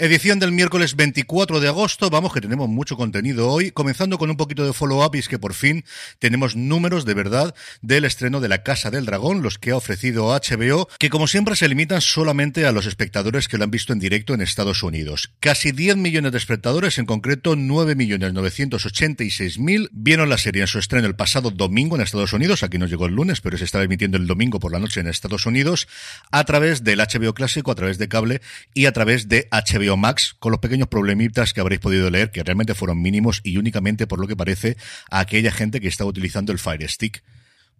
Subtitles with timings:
[0.00, 2.08] Edición del miércoles 24 de agosto.
[2.08, 3.72] Vamos, que tenemos mucho contenido hoy.
[3.72, 5.84] Comenzando con un poquito de follow-up y es que por fin
[6.20, 10.28] tenemos números de verdad del estreno de La Casa del Dragón, los que ha ofrecido
[10.28, 13.98] HBO, que como siempre se limitan solamente a los espectadores que lo han visto en
[13.98, 15.32] directo en Estados Unidos.
[15.40, 21.16] Casi 10 millones de espectadores, en concreto 9.986.000, vieron la serie en su estreno el
[21.16, 22.62] pasado domingo en Estados Unidos.
[22.62, 25.08] Aquí nos llegó el lunes, pero se está emitiendo el domingo por la noche en
[25.08, 25.88] Estados Unidos,
[26.30, 28.40] a través del HBO clásico, a través de cable
[28.74, 32.42] y a través de HBO Max, con los pequeños problemitas que habréis podido leer, que
[32.42, 34.76] realmente fueron mínimos y únicamente, por lo que parece,
[35.10, 37.22] a aquella gente que está utilizando el Fire Stick.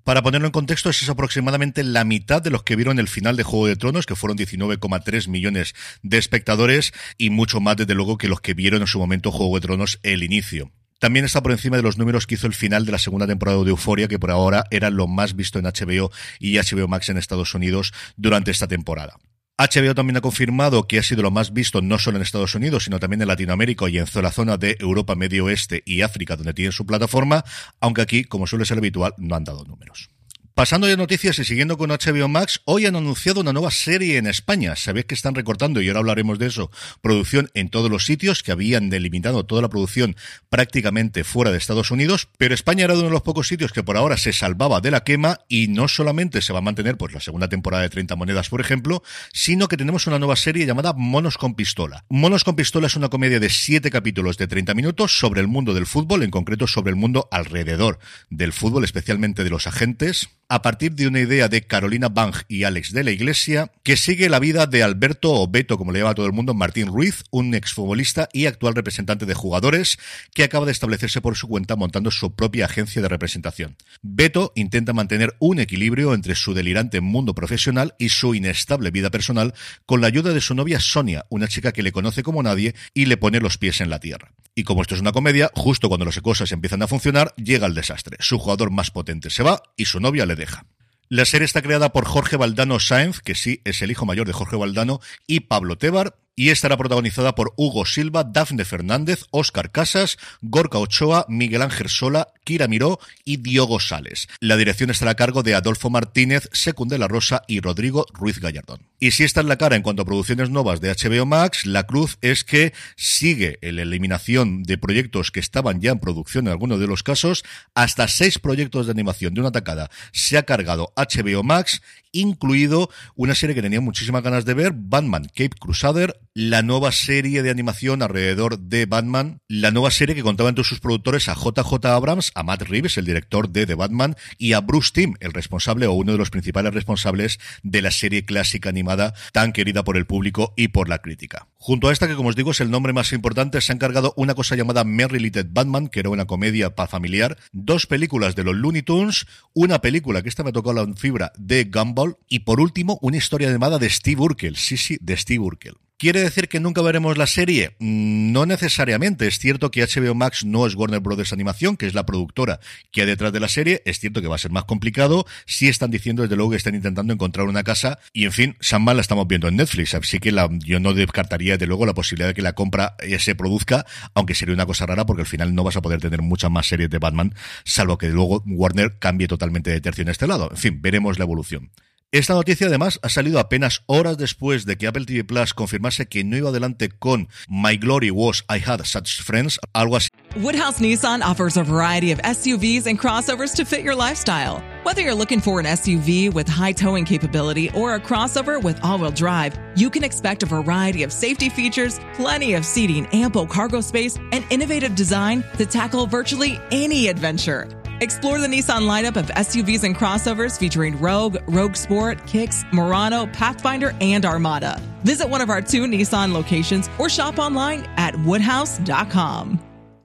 [0.04, 3.42] Para ponerlo en contexto, es aproximadamente la mitad de los que vieron el final de
[3.42, 8.28] Juego de Tronos, que fueron 19,3 millones de espectadores, y mucho más, desde luego, que
[8.28, 10.72] los que vieron en su momento Juego de Tronos el inicio.
[10.98, 13.62] También está por encima de los números que hizo el final de la segunda temporada
[13.62, 17.18] de Euforia, que por ahora era lo más visto en HBO y HBO Max en
[17.18, 19.16] Estados Unidos durante esta temporada.
[19.58, 22.84] HBO también ha confirmado que ha sido lo más visto no solo en Estados Unidos,
[22.84, 26.54] sino también en Latinoamérica y en la zona de Europa, Medio Oeste y África, donde
[26.54, 27.44] tiene su plataforma,
[27.80, 30.10] aunque aquí, como suele ser habitual, no han dado números.
[30.58, 34.26] Pasando de noticias y siguiendo con HBO Max, hoy han anunciado una nueva serie en
[34.26, 34.74] España.
[34.74, 38.50] Sabéis que están recortando, y ahora hablaremos de eso, producción en todos los sitios, que
[38.50, 40.16] habían delimitado toda la producción
[40.50, 43.96] prácticamente fuera de Estados Unidos, pero España era uno de los pocos sitios que por
[43.96, 47.20] ahora se salvaba de la quema y no solamente se va a mantener pues la
[47.20, 51.38] segunda temporada de 30 monedas, por ejemplo, sino que tenemos una nueva serie llamada Monos
[51.38, 52.04] con Pistola.
[52.08, 55.72] Monos con Pistola es una comedia de 7 capítulos de 30 minutos sobre el mundo
[55.72, 60.62] del fútbol, en concreto sobre el mundo alrededor del fútbol, especialmente de los agentes, a
[60.62, 64.38] partir de una idea de Carolina Bang y Alex de la Iglesia, que sigue la
[64.38, 68.30] vida de Alberto o Beto, como le llama todo el mundo, Martín Ruiz, un exfutbolista
[68.32, 69.98] y actual representante de jugadores,
[70.32, 73.76] que acaba de establecerse por su cuenta montando su propia agencia de representación.
[74.00, 79.52] Beto intenta mantener un equilibrio entre su delirante mundo profesional y su inestable vida personal
[79.84, 83.04] con la ayuda de su novia Sonia, una chica que le conoce como nadie y
[83.04, 84.32] le pone los pies en la tierra.
[84.58, 87.74] Y como esto es una comedia, justo cuando las cosas empiezan a funcionar, llega el
[87.74, 88.16] desastre.
[88.18, 90.66] Su jugador más potente se va y su novia le deja.
[91.08, 94.32] La serie está creada por Jorge Valdano Sáenz, que sí es el hijo mayor de
[94.32, 94.98] Jorge Valdano,
[95.28, 101.26] y Pablo Tebar, y estará protagonizada por Hugo Silva, Dafne Fernández, Óscar Casas, Gorka Ochoa,
[101.28, 104.28] Miguel Ángel Sola, Kira Miró y Diogo Sales.
[104.38, 108.38] La dirección estará a cargo de Adolfo Martínez, Secund de la Rosa y Rodrigo Ruiz
[108.38, 108.86] Gallardón.
[109.00, 111.82] Y si esta es la cara en cuanto a producciones nuevas de HBO Max, la
[111.82, 116.78] cruz es que sigue la eliminación de proyectos que estaban ya en producción en algunos
[116.78, 117.42] de los casos.
[117.74, 121.82] Hasta seis proyectos de animación de una tacada se ha cargado HBO Max
[122.12, 127.42] incluido una serie que tenía muchísimas ganas de ver, Batman Cape Crusader, la nueva serie
[127.42, 131.86] de animación alrededor de Batman, la nueva serie que contaba entre sus productores a JJ
[131.86, 135.86] Abrams, a Matt Reeves, el director de The Batman, y a Bruce Timm, el responsable
[135.86, 140.06] o uno de los principales responsables de la serie clásica animada tan querida por el
[140.06, 141.48] público y por la crítica.
[141.56, 144.14] Junto a esta, que como os digo es el nombre más importante, se ha encargado
[144.16, 148.54] una cosa llamada Merry Little Batman, que era una comedia familiar, dos películas de los
[148.54, 152.98] Looney Tunes, una película que esta me tocó la fibra de Gumball, y por último,
[153.02, 154.56] una historia animada de Steve Urkel.
[154.56, 155.74] Sí, sí, de Steve Urkel.
[156.00, 157.74] ¿Quiere decir que nunca veremos la serie?
[157.80, 159.26] Mm, no necesariamente.
[159.26, 162.60] Es cierto que HBO Max no es Warner Brothers Animación, que es la productora
[162.92, 163.82] que hay detrás de la serie.
[163.84, 165.26] Es cierto que va a ser más complicado.
[165.44, 167.98] Sí están diciendo, desde luego, que están intentando encontrar una casa.
[168.12, 169.92] Y en fin, Sandman la estamos viendo en Netflix.
[169.94, 170.32] Así que
[170.64, 173.84] yo no descartaría, desde luego, la posibilidad de que la compra se produzca,
[174.14, 176.68] aunque sería una cosa rara porque al final no vas a poder tener muchas más
[176.68, 177.34] series de Batman,
[177.64, 180.48] salvo que luego Warner cambie totalmente de tercio en este lado.
[180.52, 181.72] En fin, veremos la evolución.
[182.10, 186.24] Esta noticia además ha salido apenas horas después de que Apple TV Plus confirmase que
[186.24, 190.08] no iba adelante con My Glory Was I Had Such Friends, algo así.
[190.36, 194.62] Woodhouse Nissan offers a variety of SUVs and crossovers to fit your lifestyle.
[194.84, 199.10] Whether you're looking for an SUV with high towing capability or a crossover with all-wheel
[199.10, 204.16] drive, you can expect a variety of safety features, plenty of seating, ample cargo space,
[204.32, 207.68] and innovative design to tackle virtually any adventure.
[208.00, 213.92] Explore the Nissan lineup of SUVs and crossovers featuring Rogue, Rogue Sport, Kicks, Murano, Pathfinder,
[214.00, 214.80] and Armada.
[215.02, 219.58] Visit one of our two Nissan locations or shop online at woodhouse.com.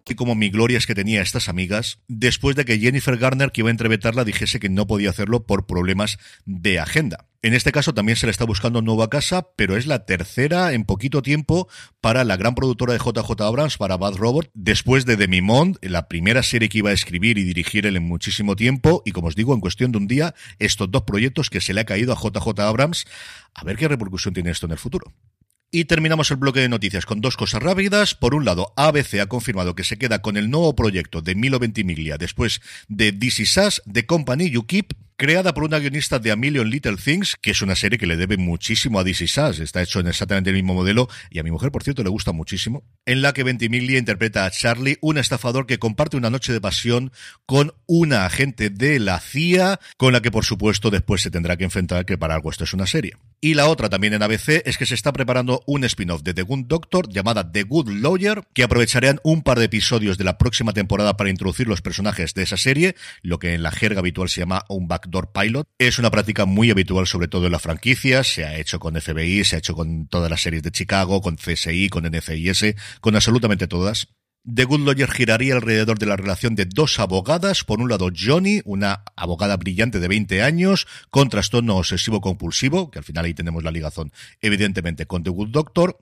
[0.05, 3.61] Y como mi gloria es que tenía estas amigas, después de que Jennifer Garner, que
[3.61, 7.25] iba a entrevistarla, dijese que no podía hacerlo por problemas de agenda.
[7.43, 10.85] En este caso también se le está buscando nueva casa, pero es la tercera en
[10.85, 11.67] poquito tiempo
[11.99, 16.07] para la gran productora de JJ Abrams, para Bad Robot, después de Demi Mond, la
[16.07, 19.35] primera serie que iba a escribir y dirigir él en muchísimo tiempo, y como os
[19.35, 22.15] digo, en cuestión de un día, estos dos proyectos que se le ha caído a
[22.15, 23.03] JJ Abrams,
[23.53, 25.11] a ver qué repercusión tiene esto en el futuro.
[25.69, 28.15] Y terminamos el bloque de noticias con dos cosas rápidas.
[28.15, 31.59] Por un lado, ABC ha confirmado que se queda con el nuevo proyecto de Milo
[31.59, 36.36] Ventimiglia después de Is Us, The Company You Keep, creada por una guionista de A
[36.36, 39.81] Million Little Things, que es una serie que le debe muchísimo a DC Sass, está
[39.81, 42.83] hecho en exactamente el mismo modelo, y a mi mujer, por cierto, le gusta muchísimo,
[43.06, 47.12] en la que Ventimiglia interpreta a Charlie, un estafador que comparte una noche de pasión
[47.45, 51.63] con una agente de la CIA, con la que por supuesto después se tendrá que
[51.63, 53.13] enfrentar, que para algo esto es una serie.
[53.42, 56.44] Y la otra también en ABC es que se está preparando un spin-off de The
[56.44, 60.71] Good Doctor llamada The Good Lawyer, que aprovecharían un par de episodios de la próxima
[60.71, 64.39] temporada para introducir los personajes de esa serie, lo que en la jerga habitual se
[64.39, 65.67] llama un backdoor pilot.
[65.77, 69.44] Es una práctica muy habitual sobre todo en la franquicia, se ha hecho con FBI,
[69.44, 73.67] se ha hecho con todas las series de Chicago, con CSI, con NCIS, con absolutamente
[73.67, 74.07] todas.
[74.45, 77.63] The Good Lawyer giraría alrededor de la relación de dos abogadas.
[77.63, 83.05] Por un lado, Johnny, una abogada brillante de 20 años, con trastorno obsesivo-compulsivo, que al
[83.05, 84.11] final ahí tenemos la ligazón,
[84.41, 85.97] evidentemente, con The Good Doctor,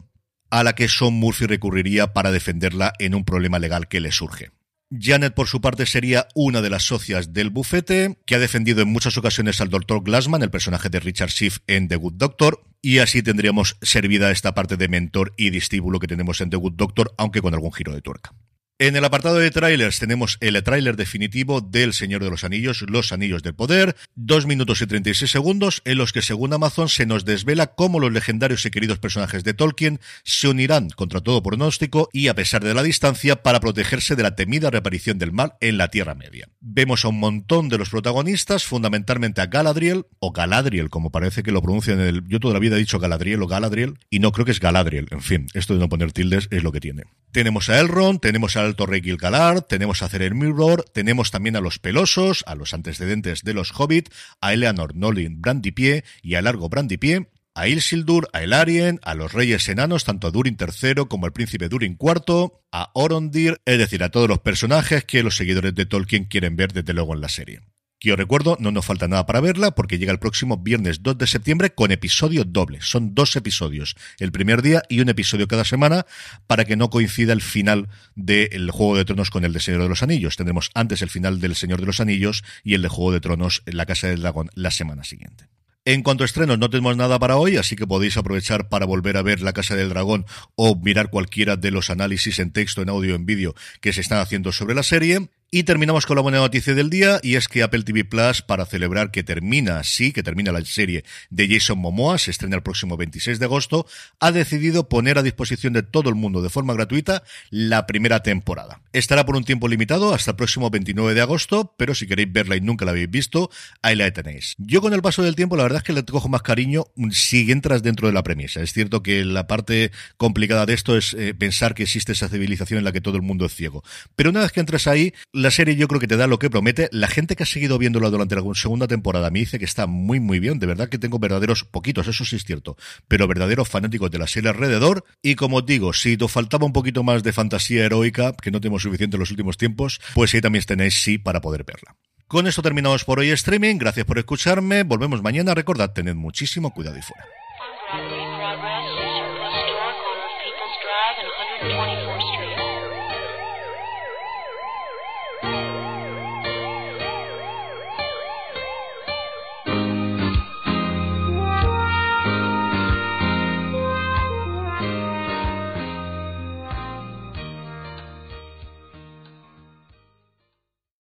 [0.50, 4.50] a la que Sean Murphy recurriría para defenderla en un problema legal que le surge.
[4.92, 8.90] Janet, por su parte, sería una de las socias del bufete, que ha defendido en
[8.90, 10.04] muchas ocasiones al Dr.
[10.04, 14.54] Glassman, el personaje de Richard Schiff en The Good Doctor, y así tendríamos servida esta
[14.54, 17.94] parte de mentor y distíbulo que tenemos en The Good Doctor, aunque con algún giro
[17.94, 18.34] de tuerca.
[18.82, 23.12] En el apartado de trailers tenemos el tráiler definitivo del Señor de los Anillos, Los
[23.12, 27.24] Anillos del Poder, dos minutos y 36 segundos, en los que según Amazon se nos
[27.24, 32.28] desvela cómo los legendarios y queridos personajes de Tolkien se unirán contra todo pronóstico y
[32.28, 35.90] a pesar de la distancia para protegerse de la temida reaparición del mal en la
[35.90, 36.50] Tierra Media.
[36.60, 41.52] Vemos a un montón de los protagonistas, fundamentalmente a Galadriel, o Galadriel, como parece que
[41.52, 42.28] lo pronuncian en el...
[42.28, 45.06] Yo toda la vida he dicho Galadriel o Galadriel, y no creo que es Galadriel,
[45.12, 47.04] en fin, esto de no poner tildes es lo que tiene.
[47.32, 51.60] Tenemos a Elrond, tenemos al Alto Rey Gilgalad, tenemos a Cerer Mirror, tenemos también a
[51.60, 54.08] los Pelosos, a los antecedentes de los Hobbit,
[54.40, 59.68] a Eleanor Nolin Brandipie y a Largo Brandipie, a Ilsildur, a Elarien, a los reyes
[59.68, 64.10] enanos, tanto a Durin III como al príncipe Durin IV, a Orondir, es decir, a
[64.10, 67.60] todos los personajes que los seguidores de Tolkien quieren ver desde luego en la serie
[68.02, 71.20] que os recuerdo, no nos falta nada para verla porque llega el próximo viernes 2
[71.20, 72.80] de septiembre con episodio doble.
[72.82, 76.08] Son dos episodios, el primer día y un episodio cada semana
[76.48, 79.90] para que no coincida el final del Juego de Tronos con el de Señor de
[79.90, 80.36] los Anillos.
[80.36, 83.62] Tendremos antes el final del Señor de los Anillos y el de Juego de Tronos
[83.68, 85.48] en la Casa del Dragón la semana siguiente.
[85.86, 89.16] En cuanto a estrenos, no tenemos nada para hoy, así que podéis aprovechar para volver
[89.18, 90.26] a ver La Casa del Dragón
[90.56, 94.20] o mirar cualquiera de los análisis en texto, en audio, en vídeo que se están
[94.20, 95.30] haciendo sobre la serie.
[95.54, 98.66] Y terminamos con la buena noticia del día, y es que Apple TV Plus, para
[98.66, 102.96] celebrar que termina, sí, que termina la serie de Jason Momoa, se estrena el próximo
[102.96, 103.86] 26 de agosto,
[104.22, 108.80] ha decidido poner a disposición de todo el mundo de forma gratuita la primera temporada.
[108.94, 112.56] Estará por un tiempo limitado hasta el próximo 29 de agosto, pero si queréis verla
[112.56, 114.56] y nunca la habéis visto, ahí la tenéis.
[114.58, 117.52] Yo con el paso del tiempo, la verdad es que le cojo más cariño si
[117.52, 118.62] entras dentro de la premisa.
[118.62, 122.78] Es cierto que la parte complicada de esto es eh, pensar que existe esa civilización
[122.78, 123.84] en la que todo el mundo es ciego.
[124.16, 126.50] Pero una vez que entras ahí, la serie yo creo que te da lo que
[126.50, 126.90] promete.
[126.92, 130.20] La gente que ha seguido viéndola durante la segunda temporada me dice que está muy,
[130.20, 130.60] muy bien.
[130.60, 134.28] De verdad que tengo verdaderos, poquitos, eso sí es cierto, pero verdaderos fanáticos de la
[134.28, 135.04] serie alrededor.
[135.22, 138.62] Y como os digo, si te faltaba un poquito más de fantasía heroica, que no
[138.62, 141.96] tenemos suficiente en los últimos tiempos, pues ahí también tenéis sí para poder verla.
[142.28, 143.78] Con esto terminamos por hoy streaming.
[143.78, 144.84] Gracias por escucharme.
[144.84, 145.54] Volvemos mañana.
[145.54, 147.41] Recordad, tened muchísimo cuidado y fuera.